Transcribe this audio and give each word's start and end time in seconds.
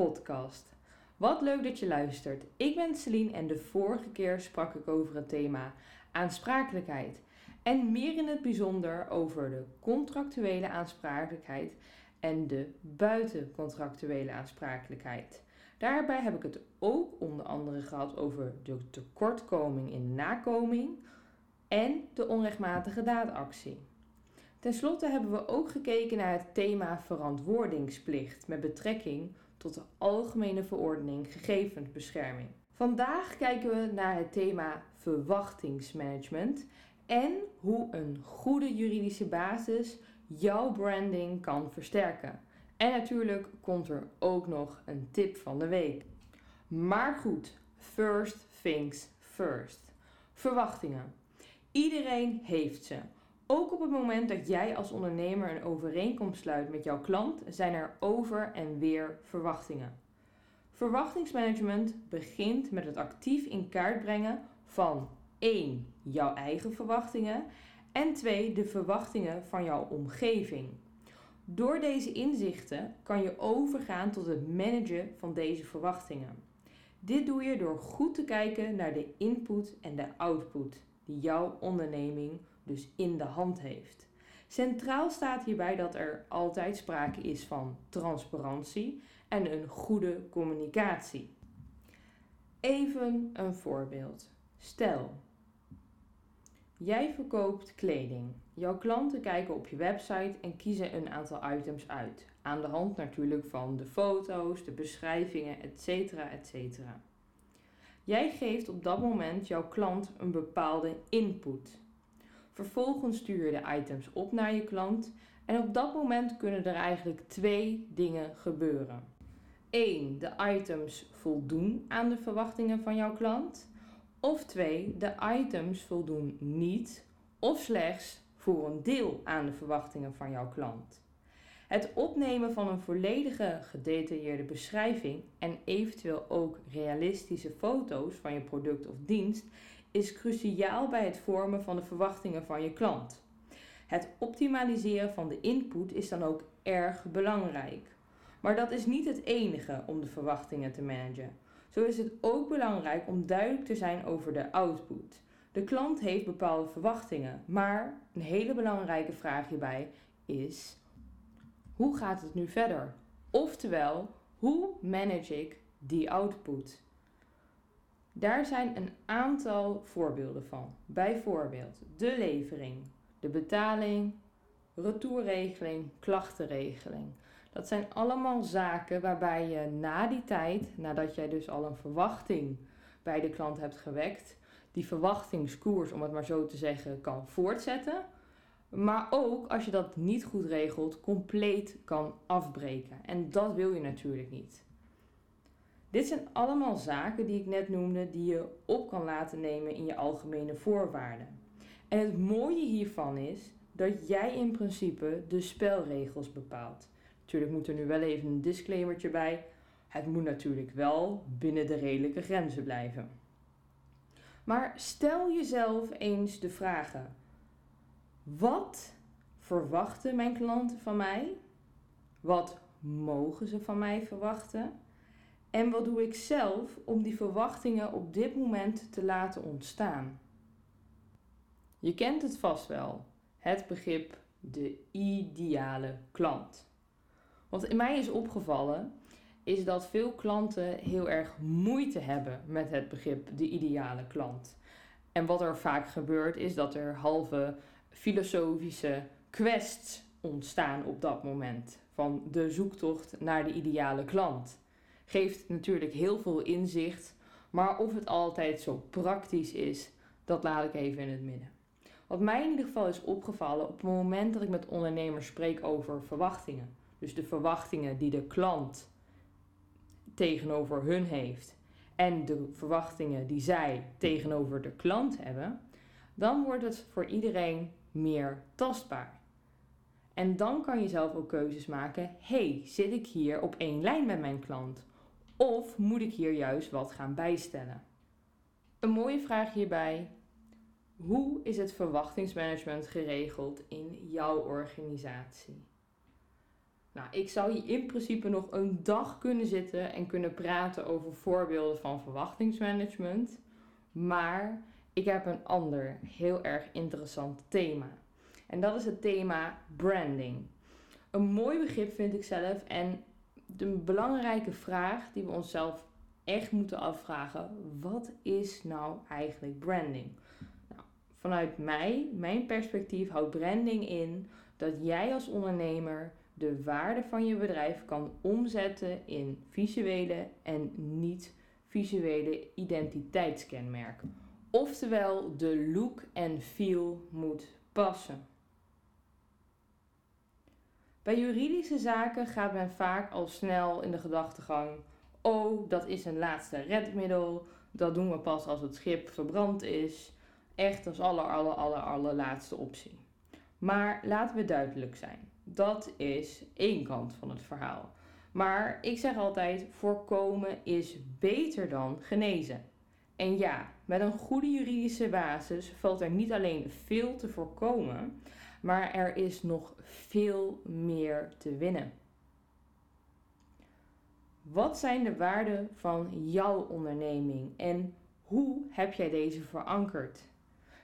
Podcast. 0.00 0.72
Wat 1.16 1.40
leuk 1.40 1.62
dat 1.62 1.78
je 1.78 1.86
luistert. 1.86 2.44
Ik 2.56 2.74
ben 2.74 2.94
Celine 2.94 3.30
en 3.30 3.46
de 3.46 3.56
vorige 3.56 4.08
keer 4.08 4.40
sprak 4.40 4.74
ik 4.74 4.88
over 4.88 5.14
het 5.14 5.28
thema 5.28 5.74
aansprakelijkheid. 6.12 7.20
En 7.62 7.92
meer 7.92 8.16
in 8.16 8.28
het 8.28 8.42
bijzonder 8.42 9.10
over 9.10 9.50
de 9.50 9.64
contractuele 9.80 10.68
aansprakelijkheid 10.68 11.72
en 12.20 12.46
de 12.46 12.70
buitencontractuele 12.80 14.30
aansprakelijkheid. 14.30 15.42
Daarbij 15.78 16.20
heb 16.20 16.36
ik 16.36 16.42
het 16.42 16.60
ook 16.78 17.14
onder 17.18 17.46
andere 17.46 17.82
gehad 17.82 18.16
over 18.16 18.52
de 18.62 18.76
tekortkoming 18.90 19.92
in 19.92 20.08
de 20.08 20.14
nakoming 20.14 20.90
en 21.68 22.08
de 22.14 22.28
onrechtmatige 22.28 23.02
daadactie. 23.02 23.78
Ten 24.58 24.72
slotte 24.72 25.06
hebben 25.06 25.30
we 25.30 25.48
ook 25.48 25.70
gekeken 25.70 26.16
naar 26.16 26.32
het 26.32 26.54
thema 26.54 27.00
verantwoordingsplicht 27.00 28.48
met 28.48 28.60
betrekking 28.60 29.32
tot 29.60 29.74
de 29.74 29.82
Algemene 29.98 30.62
Verordening 30.62 31.32
Gegevensbescherming. 31.32 32.48
Vandaag 32.72 33.36
kijken 33.36 33.70
we 33.70 33.92
naar 33.92 34.16
het 34.16 34.32
thema 34.32 34.82
verwachtingsmanagement 34.96 36.66
en 37.06 37.32
hoe 37.58 37.88
een 37.90 38.22
goede 38.24 38.74
juridische 38.74 39.24
basis 39.24 39.98
jouw 40.26 40.72
branding 40.72 41.42
kan 41.42 41.70
versterken. 41.72 42.40
En 42.76 42.90
natuurlijk 42.90 43.46
komt 43.60 43.88
er 43.88 44.08
ook 44.18 44.46
nog 44.46 44.82
een 44.84 45.08
tip 45.10 45.36
van 45.36 45.58
de 45.58 45.68
week. 45.68 46.04
Maar 46.68 47.16
goed, 47.16 47.58
first 47.76 48.46
things 48.62 49.08
first. 49.18 49.80
Verwachtingen. 50.32 51.14
Iedereen 51.70 52.40
heeft 52.42 52.84
ze. 52.84 52.98
Ook 53.52 53.72
op 53.72 53.80
het 53.80 53.90
moment 53.90 54.28
dat 54.28 54.46
jij 54.46 54.76
als 54.76 54.92
ondernemer 54.92 55.56
een 55.56 55.64
overeenkomst 55.64 56.40
sluit 56.40 56.68
met 56.68 56.84
jouw 56.84 57.00
klant, 57.00 57.42
zijn 57.48 57.74
er 57.74 57.96
over 58.00 58.50
en 58.54 58.78
weer 58.78 59.18
verwachtingen. 59.22 59.98
Verwachtingsmanagement 60.70 61.94
begint 62.08 62.70
met 62.70 62.84
het 62.84 62.96
actief 62.96 63.44
in 63.44 63.68
kaart 63.68 64.02
brengen 64.02 64.42
van 64.64 65.08
1. 65.38 65.86
jouw 66.02 66.34
eigen 66.34 66.72
verwachtingen 66.72 67.44
en 67.92 68.14
2. 68.14 68.52
de 68.52 68.64
verwachtingen 68.64 69.46
van 69.46 69.64
jouw 69.64 69.86
omgeving. 69.90 70.68
Door 71.44 71.80
deze 71.80 72.12
inzichten 72.12 72.94
kan 73.02 73.22
je 73.22 73.38
overgaan 73.38 74.10
tot 74.10 74.26
het 74.26 74.56
managen 74.56 75.10
van 75.16 75.34
deze 75.34 75.64
verwachtingen. 75.64 76.42
Dit 77.00 77.26
doe 77.26 77.42
je 77.42 77.56
door 77.56 77.78
goed 77.78 78.14
te 78.14 78.24
kijken 78.24 78.76
naar 78.76 78.94
de 78.94 79.14
input 79.16 79.76
en 79.80 79.96
de 79.96 80.06
output 80.16 80.80
die 81.04 81.18
jouw 81.18 81.56
onderneming 81.60 82.40
dus 82.64 82.88
in 82.96 83.18
de 83.18 83.24
hand 83.24 83.60
heeft. 83.60 84.08
Centraal 84.48 85.10
staat 85.10 85.44
hierbij 85.44 85.76
dat 85.76 85.94
er 85.94 86.24
altijd 86.28 86.76
sprake 86.76 87.20
is 87.20 87.44
van 87.44 87.76
transparantie 87.88 89.02
en 89.28 89.52
een 89.52 89.68
goede 89.68 90.28
communicatie. 90.30 91.34
Even 92.60 93.30
een 93.32 93.54
voorbeeld. 93.54 94.30
Stel, 94.58 95.14
jij 96.76 97.12
verkoopt 97.14 97.74
kleding. 97.74 98.32
Jouw 98.54 98.78
klanten 98.78 99.20
kijken 99.20 99.54
op 99.54 99.66
je 99.66 99.76
website 99.76 100.34
en 100.40 100.56
kiezen 100.56 100.94
een 100.94 101.10
aantal 101.10 101.52
items 101.52 101.88
uit. 101.88 102.26
Aan 102.42 102.60
de 102.60 102.66
hand 102.66 102.96
natuurlijk 102.96 103.44
van 103.46 103.76
de 103.76 103.86
foto's, 103.86 104.64
de 104.64 104.70
beschrijvingen, 104.70 105.62
etc. 105.62 105.88
etc. 106.12 106.78
Jij 108.04 108.30
geeft 108.30 108.68
op 108.68 108.82
dat 108.82 109.00
moment 109.00 109.48
jouw 109.48 109.68
klant 109.68 110.10
een 110.18 110.30
bepaalde 110.30 110.96
input. 111.08 111.80
Vervolgens 112.60 113.18
stuur 113.18 113.44
je 113.44 113.50
de 113.50 113.76
items 113.78 114.12
op 114.12 114.32
naar 114.32 114.54
je 114.54 114.64
klant 114.64 115.12
en 115.44 115.58
op 115.58 115.74
dat 115.74 115.94
moment 115.94 116.36
kunnen 116.36 116.64
er 116.64 116.74
eigenlijk 116.74 117.20
twee 117.28 117.86
dingen 117.94 118.36
gebeuren. 118.36 119.04
1. 119.70 120.18
De 120.18 120.30
items 120.38 121.10
voldoen 121.12 121.84
aan 121.88 122.08
de 122.08 122.16
verwachtingen 122.16 122.80
van 122.80 122.96
jouw 122.96 123.14
klant. 123.14 123.70
Of 124.20 124.44
2. 124.44 124.96
De 124.98 125.14
items 125.38 125.82
voldoen 125.82 126.36
niet 126.40 127.06
of 127.38 127.60
slechts 127.60 128.20
voor 128.34 128.66
een 128.66 128.82
deel 128.82 129.20
aan 129.24 129.46
de 129.46 129.52
verwachtingen 129.52 130.14
van 130.14 130.30
jouw 130.30 130.48
klant. 130.48 131.02
Het 131.68 131.90
opnemen 131.94 132.52
van 132.52 132.68
een 132.68 132.80
volledige 132.80 133.58
gedetailleerde 133.62 134.42
beschrijving 134.44 135.22
en 135.38 135.58
eventueel 135.64 136.24
ook 136.28 136.58
realistische 136.72 137.50
foto's 137.50 138.14
van 138.14 138.32
je 138.32 138.40
product 138.40 138.86
of 138.86 138.94
dienst 139.04 139.44
is 139.90 140.12
cruciaal 140.12 140.88
bij 140.88 141.04
het 141.04 141.18
vormen 141.18 141.62
van 141.62 141.76
de 141.76 141.82
verwachtingen 141.82 142.44
van 142.44 142.62
je 142.62 142.72
klant. 142.72 143.22
Het 143.86 144.08
optimaliseren 144.18 145.12
van 145.14 145.28
de 145.28 145.40
input 145.40 145.92
is 145.92 146.08
dan 146.08 146.22
ook 146.22 146.42
erg 146.62 147.04
belangrijk. 147.04 147.96
Maar 148.40 148.56
dat 148.56 148.70
is 148.70 148.86
niet 148.86 149.04
het 149.04 149.24
enige 149.24 149.82
om 149.86 150.00
de 150.00 150.06
verwachtingen 150.06 150.72
te 150.72 150.82
managen. 150.82 151.36
Zo 151.70 151.84
is 151.84 151.98
het 151.98 152.12
ook 152.20 152.48
belangrijk 152.48 153.08
om 153.08 153.26
duidelijk 153.26 153.64
te 153.64 153.76
zijn 153.76 154.04
over 154.04 154.32
de 154.32 154.52
output. 154.52 155.20
De 155.52 155.64
klant 155.64 156.00
heeft 156.00 156.24
bepaalde 156.24 156.70
verwachtingen, 156.70 157.42
maar 157.46 158.00
een 158.12 158.20
hele 158.20 158.54
belangrijke 158.54 159.12
vraag 159.12 159.48
hierbij 159.48 159.90
is: 160.26 160.76
hoe 161.76 161.96
gaat 161.96 162.22
het 162.22 162.34
nu 162.34 162.48
verder? 162.48 162.94
Oftewel, 163.30 164.08
hoe 164.38 164.68
manage 164.80 165.40
ik 165.40 165.60
die 165.78 166.10
output? 166.10 166.80
Daar 168.12 168.44
zijn 168.46 168.76
een 168.76 168.90
aantal 169.04 169.82
voorbeelden 169.84 170.44
van. 170.44 170.74
Bijvoorbeeld 170.86 171.80
de 171.96 172.14
levering, 172.18 172.90
de 173.20 173.28
betaling, 173.28 174.14
retourregeling, 174.74 175.90
klachtenregeling. 175.98 177.12
Dat 177.52 177.68
zijn 177.68 177.86
allemaal 177.94 178.42
zaken 178.42 179.00
waarbij 179.00 179.48
je 179.48 179.70
na 179.70 180.06
die 180.06 180.24
tijd, 180.24 180.78
nadat 180.78 181.14
jij 181.14 181.28
dus 181.28 181.48
al 181.48 181.64
een 181.64 181.76
verwachting 181.76 182.58
bij 183.02 183.20
de 183.20 183.30
klant 183.30 183.58
hebt 183.58 183.76
gewekt, 183.76 184.36
die 184.72 184.86
verwachtingskoers, 184.86 185.92
om 185.92 186.02
het 186.02 186.12
maar 186.12 186.24
zo 186.24 186.46
te 186.46 186.56
zeggen, 186.56 187.00
kan 187.00 187.28
voortzetten. 187.28 188.04
Maar 188.68 189.06
ook 189.10 189.46
als 189.46 189.64
je 189.64 189.70
dat 189.70 189.96
niet 189.96 190.24
goed 190.24 190.44
regelt, 190.44 191.00
compleet 191.00 191.76
kan 191.84 192.14
afbreken. 192.26 193.04
En 193.04 193.30
dat 193.30 193.54
wil 193.54 193.72
je 193.72 193.80
natuurlijk 193.80 194.30
niet. 194.30 194.64
Dit 195.90 196.06
zijn 196.06 196.28
allemaal 196.32 196.76
zaken 196.76 197.26
die 197.26 197.40
ik 197.40 197.46
net 197.46 197.68
noemde 197.68 198.10
die 198.10 198.24
je 198.24 198.44
op 198.64 198.88
kan 198.88 199.04
laten 199.04 199.40
nemen 199.40 199.74
in 199.74 199.84
je 199.84 199.96
algemene 199.96 200.54
voorwaarden. 200.54 201.28
En 201.88 201.98
het 201.98 202.18
mooie 202.18 202.66
hiervan 202.66 203.16
is 203.16 203.52
dat 203.72 204.08
jij 204.08 204.34
in 204.36 204.50
principe 204.50 205.22
de 205.28 205.40
spelregels 205.40 206.32
bepaalt. 206.32 206.88
Natuurlijk 207.20 207.52
moet 207.52 207.68
er 207.68 207.74
nu 207.74 207.86
wel 207.86 208.00
even 208.00 208.28
een 208.28 208.40
disclaimertje 208.40 209.10
bij. 209.10 209.44
Het 209.88 210.06
moet 210.06 210.24
natuurlijk 210.24 210.70
wel 210.70 211.24
binnen 211.38 211.66
de 211.66 211.74
redelijke 211.74 212.22
grenzen 212.22 212.64
blijven. 212.64 213.10
Maar 214.44 214.72
stel 214.76 215.32
jezelf 215.32 215.88
eens 215.98 216.40
de 216.40 216.48
vragen: 216.48 217.16
wat 218.22 218.92
verwachten 219.38 220.16
mijn 220.16 220.34
klanten 220.34 220.78
van 220.78 220.96
mij? 220.96 221.36
Wat 222.20 222.60
mogen 222.80 223.46
ze 223.46 223.60
van 223.60 223.78
mij 223.78 224.06
verwachten? 224.06 224.72
En 225.50 225.70
wat 225.70 225.84
doe 225.84 226.02
ik 226.02 226.14
zelf 226.14 226.78
om 226.84 227.02
die 227.02 227.16
verwachtingen 227.16 227.92
op 227.92 228.14
dit 228.14 228.36
moment 228.36 228.92
te 228.92 229.04
laten 229.04 229.42
ontstaan? 229.42 230.20
Je 231.78 231.94
kent 231.94 232.22
het 232.22 232.38
vast 232.38 232.66
wel, 232.66 233.04
het 233.38 233.66
begrip 233.66 234.18
de 234.40 234.78
ideale 234.90 235.98
klant. 236.10 236.68
Wat 237.48 237.64
in 237.64 237.76
mij 237.76 237.98
is 237.98 238.08
opgevallen, 238.08 238.92
is 239.42 239.64
dat 239.64 239.86
veel 239.86 240.12
klanten 240.12 240.78
heel 240.78 241.10
erg 241.10 241.38
moeite 241.38 241.98
hebben 241.98 242.42
met 242.46 242.70
het 242.70 242.88
begrip 242.88 243.28
de 243.36 243.48
ideale 243.48 244.06
klant. 244.06 244.58
En 245.12 245.26
wat 245.26 245.40
er 245.40 245.58
vaak 245.58 245.88
gebeurt, 245.88 246.36
is 246.36 246.54
dat 246.54 246.74
er 246.74 246.94
halve 246.94 247.56
filosofische 247.88 249.02
quests 249.30 250.02
ontstaan 250.20 250.84
op 250.84 251.00
dat 251.00 251.24
moment 251.24 251.78
van 251.92 252.22
de 252.30 252.50
zoektocht 252.50 253.20
naar 253.20 253.44
de 253.44 253.52
ideale 253.52 254.04
klant 254.04 254.59
geeft 255.10 255.48
natuurlijk 255.48 255.92
heel 255.92 256.18
veel 256.18 256.40
inzicht. 256.40 257.14
Maar 257.50 257.78
of 257.78 257.94
het 257.94 258.06
altijd 258.06 258.60
zo 258.60 258.86
praktisch 258.90 259.52
is, 259.52 259.90
dat 260.24 260.42
laat 260.42 260.64
ik 260.64 260.74
even 260.74 261.02
in 261.02 261.08
het 261.08 261.22
midden. 261.22 261.50
Wat 262.06 262.20
mij 262.20 262.44
in 262.44 262.50
ieder 262.50 262.64
geval 262.64 262.88
is 262.88 263.02
opgevallen 263.02 263.68
op 263.68 263.72
het 263.72 263.82
moment 263.82 264.32
dat 264.32 264.42
ik 264.42 264.48
met 264.48 264.66
ondernemers 264.66 265.26
spreek 265.26 265.64
over 265.64 266.02
verwachtingen. 266.02 266.74
Dus 266.98 267.14
de 267.14 267.22
verwachtingen 267.22 267.96
die 267.96 268.10
de 268.10 268.22
klant 268.22 268.90
tegenover 270.14 270.82
hun 270.82 271.04
heeft 271.04 271.56
en 271.96 272.24
de 272.24 272.48
verwachtingen 272.52 273.26
die 273.26 273.40
zij 273.40 273.86
tegenover 273.98 274.62
de 274.62 274.72
klant 274.72 275.16
hebben, 275.22 275.60
dan 276.14 276.44
wordt 276.44 276.62
het 276.62 276.86
voor 276.90 277.04
iedereen 277.04 277.70
meer 277.90 278.42
tastbaar. 278.54 279.20
En 280.14 280.36
dan 280.36 280.62
kan 280.62 280.82
je 280.82 280.88
zelf 280.88 281.14
ook 281.14 281.28
keuzes 281.28 281.66
maken. 281.66 282.10
hey, 282.18 282.62
zit 282.64 282.92
ik 282.92 283.06
hier 283.06 283.40
op 283.40 283.54
één 283.58 283.82
lijn 283.82 284.06
met 284.06 284.20
mijn 284.20 284.38
klant? 284.38 284.82
Of 285.40 285.78
moet 285.78 286.00
ik 286.00 286.12
hier 286.12 286.32
juist 286.32 286.70
wat 286.70 286.92
gaan 286.92 287.14
bijstellen? 287.14 287.84
Een 288.78 288.90
mooie 288.90 289.20
vraag 289.20 289.52
hierbij. 289.52 290.10
Hoe 290.96 291.40
is 291.42 291.56
het 291.56 291.72
verwachtingsmanagement 291.72 292.86
geregeld 292.86 293.62
in 293.68 294.08
jouw 294.10 294.38
organisatie? 294.38 295.64
Nou, 296.92 297.08
ik 297.10 297.30
zou 297.30 297.52
hier 297.52 297.68
in 297.68 297.86
principe 297.86 298.28
nog 298.28 298.46
een 298.50 298.82
dag 298.82 299.18
kunnen 299.18 299.46
zitten 299.46 299.92
en 299.92 300.06
kunnen 300.06 300.34
praten 300.34 300.86
over 300.86 301.14
voorbeelden 301.14 301.78
van 301.78 302.00
verwachtingsmanagement. 302.00 303.38
Maar 303.92 304.62
ik 304.92 305.04
heb 305.04 305.26
een 305.26 305.44
ander 305.44 305.98
heel 306.06 306.42
erg 306.42 306.68
interessant 306.72 307.44
thema. 307.48 307.98
En 308.46 308.60
dat 308.60 308.76
is 308.76 308.84
het 308.84 309.00
thema 309.00 309.58
branding. 309.76 310.46
Een 311.10 311.32
mooi 311.32 311.58
begrip 311.58 311.94
vind 311.94 312.14
ik 312.14 312.24
zelf 312.24 312.64
en 312.64 313.04
de 313.56 313.66
belangrijke 313.66 314.52
vraag 314.52 315.12
die 315.12 315.24
we 315.24 315.30
onszelf 315.30 315.84
echt 316.24 316.50
moeten 316.50 316.78
afvragen: 316.78 317.50
wat 317.80 318.12
is 318.22 318.62
nou 318.62 318.96
eigenlijk 319.08 319.58
branding? 319.58 320.06
Nou, 320.68 320.82
vanuit 321.18 321.58
mij, 321.58 322.08
mijn 322.12 322.46
perspectief, 322.46 323.10
houdt 323.10 323.38
branding 323.38 323.88
in 323.88 324.30
dat 324.56 324.74
jij 324.82 325.12
als 325.12 325.28
ondernemer 325.28 326.12
de 326.34 326.62
waarde 326.62 327.02
van 327.02 327.26
je 327.26 327.36
bedrijf 327.36 327.84
kan 327.84 328.12
omzetten 328.20 329.06
in 329.06 329.42
visuele 329.48 330.28
en 330.42 330.72
niet 330.74 331.34
visuele 331.66 332.48
identiteitskenmerken. 332.54 334.14
Oftewel, 334.50 335.36
de 335.36 335.70
look 335.74 336.02
en 336.12 336.40
feel 336.40 337.08
moet 337.10 337.54
passen. 337.72 338.26
Bij 341.02 341.18
juridische 341.18 341.78
zaken 341.78 342.26
gaat 342.26 342.52
men 342.52 342.70
vaak 342.70 343.12
al 343.12 343.28
snel 343.28 343.82
in 343.82 343.90
de 343.90 343.98
gedachtegang: 343.98 344.70
oh, 345.20 345.68
dat 345.68 345.86
is 345.86 346.04
een 346.04 346.18
laatste 346.18 346.60
redmiddel, 346.60 347.46
dat 347.70 347.94
doen 347.94 348.10
we 348.10 348.18
pas 348.18 348.46
als 348.46 348.60
het 348.60 348.74
schip 348.74 349.08
verbrand 349.08 349.62
is. 349.62 350.12
Echt 350.54 350.86
als 350.86 351.00
aller, 351.00 351.24
aller, 351.24 351.52
aller, 351.52 351.78
allerlaatste 351.78 352.56
optie. 352.56 352.98
Maar 353.58 354.00
laten 354.04 354.36
we 354.36 354.44
duidelijk 354.44 354.96
zijn: 354.96 355.30
dat 355.44 355.90
is 355.96 356.44
één 356.54 356.84
kant 356.84 357.12
van 357.12 357.30
het 357.30 357.42
verhaal. 357.42 357.92
Maar 358.32 358.78
ik 358.80 358.98
zeg 358.98 359.16
altijd: 359.16 359.66
voorkomen 359.70 360.58
is 360.64 360.96
beter 361.18 361.68
dan 361.68 361.98
genezen. 362.00 362.64
En 363.16 363.38
ja, 363.38 363.72
met 363.84 364.00
een 364.00 364.18
goede 364.18 364.50
juridische 364.50 365.08
basis 365.08 365.72
valt 365.78 366.00
er 366.00 366.10
niet 366.10 366.32
alleen 366.32 366.70
veel 366.70 367.16
te 367.16 367.28
voorkomen, 367.28 368.22
maar 368.60 368.94
er 368.94 369.16
is 369.16 369.42
nog 369.42 369.74
veel 369.82 370.60
meer 370.64 371.32
te 371.38 371.56
winnen. 371.56 371.92
Wat 374.42 374.78
zijn 374.78 375.04
de 375.04 375.16
waarden 375.16 375.68
van 375.74 376.08
jouw 376.30 376.66
onderneming 376.66 377.52
en 377.56 377.94
hoe 378.24 378.62
heb 378.70 378.92
jij 378.92 379.10
deze 379.10 379.42
verankerd? 379.42 380.28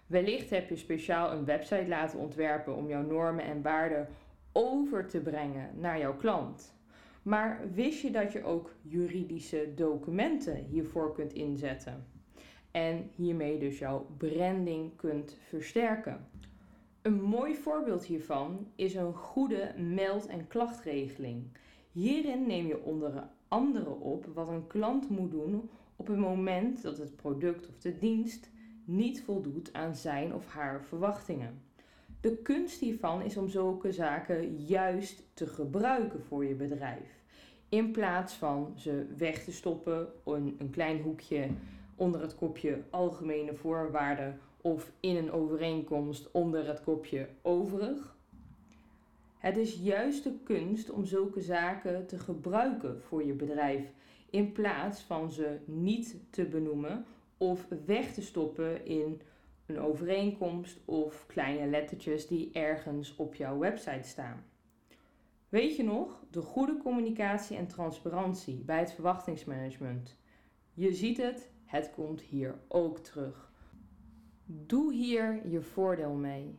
Wellicht 0.06 0.50
heb 0.50 0.68
je 0.68 0.76
speciaal 0.76 1.32
een 1.32 1.44
website 1.44 1.88
laten 1.88 2.18
ontwerpen 2.18 2.76
om 2.76 2.88
jouw 2.88 3.02
normen 3.02 3.44
en 3.44 3.62
waarden 3.62 4.08
over 4.52 5.06
te 5.06 5.20
brengen 5.20 5.70
naar 5.80 5.98
jouw 5.98 6.16
klant. 6.16 6.74
Maar 7.22 7.60
wist 7.74 8.02
je 8.02 8.10
dat 8.10 8.32
je 8.32 8.44
ook 8.44 8.74
juridische 8.82 9.72
documenten 9.74 10.56
hiervoor 10.56 11.14
kunt 11.14 11.32
inzetten? 11.32 12.06
En 12.70 13.10
hiermee 13.14 13.58
dus 13.58 13.78
jouw 13.78 14.06
branding 14.16 14.96
kunt 14.96 15.36
versterken. 15.48 16.28
Een 17.06 17.22
mooi 17.22 17.54
voorbeeld 17.54 18.04
hiervan 18.04 18.66
is 18.74 18.94
een 18.94 19.14
goede 19.14 19.72
meld- 19.76 20.26
en 20.26 20.46
klachtregeling. 20.46 21.44
Hierin 21.92 22.46
neem 22.46 22.66
je 22.66 22.82
onder 22.82 23.28
andere 23.48 23.90
op 23.90 24.26
wat 24.34 24.48
een 24.48 24.66
klant 24.66 25.08
moet 25.08 25.30
doen 25.30 25.70
op 25.96 26.06
het 26.06 26.18
moment 26.18 26.82
dat 26.82 26.98
het 26.98 27.16
product 27.16 27.68
of 27.68 27.78
de 27.78 27.98
dienst 27.98 28.50
niet 28.84 29.22
voldoet 29.22 29.72
aan 29.72 29.94
zijn 29.94 30.34
of 30.34 30.46
haar 30.46 30.84
verwachtingen. 30.84 31.62
De 32.20 32.36
kunst 32.36 32.80
hiervan 32.80 33.22
is 33.22 33.36
om 33.36 33.48
zulke 33.48 33.92
zaken 33.92 34.56
juist 34.56 35.22
te 35.34 35.46
gebruiken 35.46 36.22
voor 36.22 36.44
je 36.44 36.54
bedrijf. 36.54 37.24
In 37.68 37.90
plaats 37.90 38.34
van 38.34 38.72
ze 38.76 39.06
weg 39.16 39.44
te 39.44 39.52
stoppen 39.52 40.08
in 40.24 40.56
een 40.58 40.70
klein 40.70 41.02
hoekje 41.02 41.48
onder 41.96 42.20
het 42.20 42.34
kopje 42.34 42.82
algemene 42.90 43.54
voorwaarden 43.54 44.38
of 44.66 44.92
in 45.00 45.16
een 45.16 45.32
overeenkomst 45.32 46.30
onder 46.30 46.66
het 46.66 46.82
kopje 46.82 47.28
overig. 47.42 48.16
Het 49.38 49.56
is 49.56 49.74
juist 49.74 50.24
de 50.24 50.38
kunst 50.44 50.90
om 50.90 51.04
zulke 51.04 51.40
zaken 51.40 52.06
te 52.06 52.18
gebruiken 52.18 53.02
voor 53.02 53.24
je 53.24 53.32
bedrijf 53.32 53.92
in 54.30 54.52
plaats 54.52 55.00
van 55.00 55.32
ze 55.32 55.58
niet 55.64 56.16
te 56.30 56.44
benoemen 56.44 57.04
of 57.36 57.66
weg 57.84 58.12
te 58.12 58.22
stoppen 58.22 58.86
in 58.86 59.20
een 59.66 59.80
overeenkomst 59.80 60.80
of 60.84 61.26
kleine 61.26 61.66
lettertjes 61.66 62.26
die 62.26 62.50
ergens 62.52 63.16
op 63.16 63.34
jouw 63.34 63.58
website 63.58 64.08
staan. 64.08 64.44
Weet 65.48 65.76
je 65.76 65.84
nog, 65.84 66.24
de 66.30 66.40
goede 66.40 66.76
communicatie 66.76 67.56
en 67.56 67.66
transparantie 67.66 68.62
bij 68.64 68.78
het 68.78 68.92
verwachtingsmanagement. 68.92 70.16
Je 70.74 70.92
ziet 70.92 71.16
het, 71.16 71.50
het 71.64 71.90
komt 71.90 72.20
hier 72.20 72.54
ook 72.68 72.98
terug. 72.98 73.54
Doe 74.48 74.92
hier 74.92 75.48
je 75.48 75.60
voordeel 75.60 76.12
mee. 76.12 76.58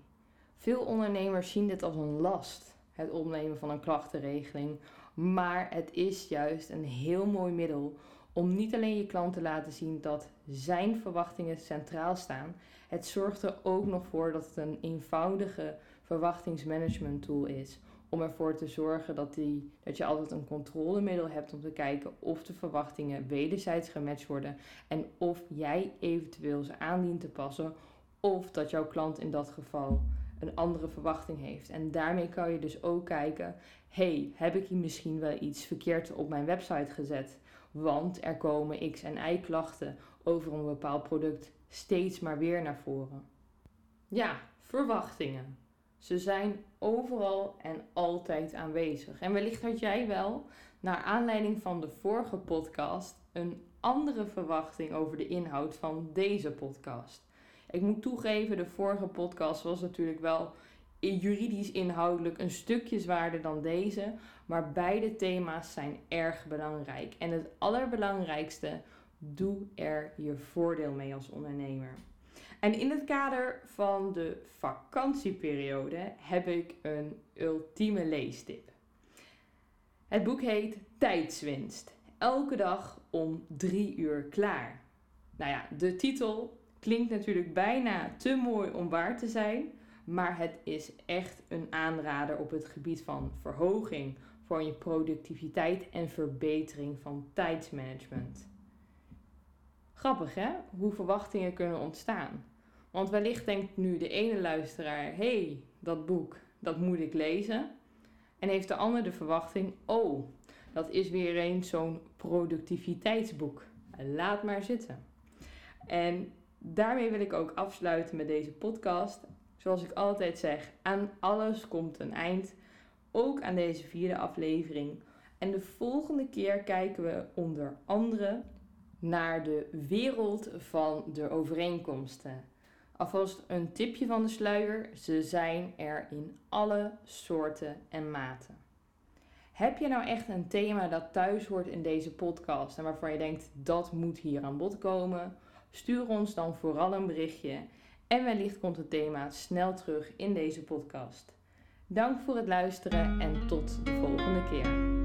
Veel 0.58 0.80
ondernemers 0.80 1.52
zien 1.52 1.68
dit 1.68 1.84
als 1.84 1.96
een 1.96 2.20
last, 2.20 2.76
het 2.92 3.10
opnemen 3.10 3.58
van 3.58 3.70
een 3.70 3.80
klachtenregeling, 3.80 4.80
maar 5.14 5.68
het 5.74 5.94
is 5.94 6.28
juist 6.28 6.70
een 6.70 6.84
heel 6.84 7.26
mooi 7.26 7.54
middel 7.54 7.96
om 8.34 8.56
niet 8.56 8.74
alleen 8.74 8.98
je 8.98 9.06
klant 9.06 9.34
te 9.34 9.42
laten 9.42 9.72
zien 9.72 10.02
dat 10.02 10.28
zijn 10.48 10.98
verwachtingen 10.98 11.58
centraal 11.60 12.16
staan, 12.16 12.56
het 12.88 13.06
zorgt 13.06 13.44
er 13.44 13.58
ook 13.64 13.86
nog 13.86 14.08
voor 14.08 14.32
dat 14.32 14.46
het 14.46 14.58
een 14.58 14.78
eenvoudige 14.82 15.78
verwachtingsmanagement 16.02 17.22
tool 17.22 17.46
is. 17.46 17.80
Om 18.10 18.22
ervoor 18.22 18.56
te 18.56 18.68
zorgen 18.68 19.16
dat, 19.16 19.34
die, 19.34 19.72
dat 19.84 19.98
je 19.98 20.06
altijd 20.06 20.32
een 20.32 20.48
controlemiddel 20.48 21.30
hebt 21.30 21.54
om 21.54 21.62
te 21.62 21.72
kijken 21.72 22.12
of 22.20 22.44
de 22.44 22.54
verwachtingen 22.54 23.28
wederzijds 23.28 23.90
gematcht 23.90 24.28
worden 24.28 24.58
en 24.88 25.06
of 25.18 25.42
jij 25.48 25.94
eventueel 26.00 26.64
ze 26.64 26.80
aandient 26.80 27.22
te 27.22 27.30
passen 27.30 27.74
of 28.20 28.52
dat 28.52 28.70
jouw 28.70 28.88
klant 28.88 29.20
in 29.20 29.32
dat 29.32 29.50
geval 29.50 30.02
een 30.40 30.56
andere 30.56 30.88
verwachting 30.88 31.40
heeft. 31.40 31.70
En 31.70 31.92
daarmee 31.92 32.30
kan 32.30 32.52
je 32.52 32.60
dus 32.60 32.84
ook 32.84 33.06
kijken: 33.06 33.56
hey, 33.90 34.32
heb 34.36 34.56
ik 34.56 34.68
hier 34.68 34.78
misschien 34.78 35.20
wel 35.20 35.38
iets 35.40 35.66
verkeerd 35.66 36.14
op 36.14 36.30
mijn 36.30 36.46
website 36.46 36.92
gezet? 36.94 37.38
Want 37.72 38.24
er 38.24 38.38
komen 38.38 38.92
X 38.92 39.04
en 39.04 39.34
Y 39.34 39.38
klachten 39.38 39.98
over 40.24 40.54
een 40.54 40.66
bepaald 40.66 41.04
product 41.04 41.52
steeds 41.70 42.20
maar 42.20 42.38
weer 42.38 42.62
naar 42.62 42.78
voren. 42.78 43.26
Ja, 44.08 44.40
verwachtingen. 44.62 45.58
Ze 45.98 46.18
zijn 46.18 46.64
overal 46.80 47.56
en 47.62 47.82
altijd 47.94 48.54
aanwezig. 48.54 49.20
En 49.20 49.34
wellicht 49.34 49.62
had 49.62 49.80
jij 49.80 50.08
wel, 50.08 50.46
naar 50.80 51.04
aanleiding 51.04 51.62
van 51.62 51.82
de 51.82 51.90
vorige 51.90 52.38
podcast, 52.38 53.16
een 53.32 53.64
andere 53.80 54.26
verwachting 54.26 54.94
over 54.94 55.18
de 55.18 55.28
inhoud 55.28 55.76
van 55.76 56.10
deze 56.14 56.52
podcast. 56.52 57.26
Ik 57.70 57.82
moet 57.82 58.02
toegeven, 58.02 58.58
de 58.58 58.66
vorige 58.66 59.08
podcast 59.08 59.64
was 59.64 59.82
natuurlijk 59.82 60.20
wel 60.20 60.52
juridisch 61.00 61.72
inhoudelijk 61.72 62.38
een 62.38 62.52
stukje 62.52 63.00
zwaarder 63.00 63.42
dan 63.42 63.62
deze, 63.62 64.14
maar 64.46 64.72
beide 64.72 65.16
thema's 65.16 65.74
zijn 65.74 66.00
erg 66.08 66.46
belangrijk. 66.46 67.16
En 67.18 67.32
het 67.32 67.50
allerbelangrijkste, 67.58 68.82
doe 69.18 69.58
er 69.76 70.14
je 70.18 70.38
voordeel 70.38 70.92
mee 70.92 71.16
als 71.16 71.30
ondernemer. 71.30 71.94
En 72.60 72.74
in 72.74 72.90
het 72.90 73.04
kader 73.04 73.62
van 73.66 74.14
de 74.14 74.46
vakantieperiode 74.58 76.14
heb 76.18 76.48
ik 76.48 76.74
een 76.82 77.20
ultieme 77.34 78.06
leestip. 78.06 78.72
Het 80.08 80.24
boek 80.24 80.42
heet 80.42 80.78
Tijdswinst. 80.98 81.96
Elke 82.18 82.56
dag 82.56 83.02
om 83.10 83.46
drie 83.48 83.96
uur 83.96 84.24
klaar. 84.24 84.82
Nou 85.36 85.52
ja, 85.52 85.68
de 85.78 85.96
titel 85.96 86.60
klinkt 86.80 87.10
natuurlijk 87.10 87.54
bijna 87.54 88.16
te 88.18 88.36
mooi 88.36 88.72
om 88.72 88.90
waar 88.90 89.18
te 89.18 89.28
zijn, 89.28 89.72
maar 90.04 90.38
het 90.38 90.58
is 90.64 90.92
echt 91.06 91.42
een 91.48 91.68
aanrader 91.70 92.38
op 92.38 92.52
het 92.52 92.66
gebied 92.66 93.04
van 93.04 93.32
verhoging 93.42 94.18
van 94.44 94.66
je 94.66 94.72
productiviteit 94.72 95.90
en 95.90 96.10
verbetering 96.10 97.00
van 97.00 97.28
tijdsmanagement. 97.34 98.48
Grappig 99.98 100.36
hè, 100.36 100.50
hoe 100.78 100.92
verwachtingen 100.92 101.54
kunnen 101.54 101.80
ontstaan. 101.80 102.46
Want 102.92 103.10
wellicht 103.10 103.46
denkt 103.46 103.78
nu 103.78 103.98
de 103.98 104.10
ene 104.10 104.42
luisteraar: 104.42 105.16
hey, 105.16 105.64
dat 105.80 106.06
boek, 106.06 106.38
dat 106.60 106.78
moet 106.78 107.00
ik 107.00 107.14
lezen. 107.14 107.72
En 108.40 108.50
heeft 108.50 108.68
de 108.68 108.76
ander 108.76 109.04
de 109.04 109.12
verwachting: 109.12 109.74
oh, 109.86 110.30
dat 110.74 110.90
is 110.90 111.10
weer 111.10 111.38
eens 111.38 111.70
zo'n 111.70 112.00
productiviteitsboek. 112.16 113.64
Laat 113.98 114.44
maar 114.44 114.64
zitten. 114.64 115.06
En 115.88 116.32
daarmee 116.58 117.10
wil 117.10 117.20
ik 117.20 117.34
ook 117.34 117.52
afsluiten 117.56 118.18
met 118.18 118.28
deze 118.28 118.52
podcast. 118.52 119.28
Zoals 119.56 119.84
ik 119.84 119.92
altijd 119.92 120.38
zeg, 120.38 120.72
aan 120.82 121.10
alles 121.20 121.68
komt 121.68 122.00
een 122.00 122.14
eind. 122.14 122.56
Ook 123.12 123.42
aan 123.42 123.56
deze 123.56 123.84
vierde 123.84 124.18
aflevering. 124.18 125.00
En 125.38 125.52
de 125.52 125.62
volgende 125.62 126.30
keer 126.30 126.58
kijken 126.58 127.04
we 127.04 127.26
onder 127.34 127.78
andere 127.86 128.44
naar 129.00 129.44
de 129.44 129.70
wereld 129.88 130.50
van 130.58 131.04
de 131.14 131.30
overeenkomsten. 131.30 132.46
Alvast 132.98 133.44
een 133.48 133.72
tipje 133.72 134.06
van 134.06 134.24
de 134.24 134.30
sluier: 134.30 134.90
ze 134.96 135.24
zijn 135.24 135.74
er 135.76 136.08
in 136.12 136.40
alle 136.50 136.92
soorten 137.04 137.76
en 137.90 138.12
maten. 138.12 138.58
Heb 139.52 139.78
je 139.78 139.88
nou 139.88 140.08
echt 140.08 140.30
een 140.30 140.48
thema 140.48 140.88
dat 140.88 141.14
thuis 141.14 141.48
hoort 141.48 141.68
in 141.68 141.82
deze 141.82 142.12
podcast 142.12 142.78
en 142.78 142.84
waarvan 142.84 143.12
je 143.12 143.18
denkt 143.18 143.50
dat 143.54 143.92
moet 143.92 144.18
hier 144.18 144.44
aan 144.44 144.58
bod 144.58 144.78
komen? 144.78 145.38
Stuur 145.72 146.08
ons 146.08 146.34
dan 146.34 146.56
vooral 146.56 146.94
een 146.94 147.08
berichtje 147.08 147.60
en 148.08 148.24
wellicht 148.24 148.60
komt 148.60 148.78
het 148.78 148.90
thema 148.90 149.30
snel 149.30 149.74
terug 149.74 150.12
in 150.16 150.34
deze 150.34 150.64
podcast. 150.64 151.34
Dank 151.88 152.20
voor 152.20 152.36
het 152.36 152.48
luisteren 152.48 153.20
en 153.20 153.48
tot 153.48 153.86
de 153.86 153.92
volgende 153.92 154.44
keer. 154.50 154.97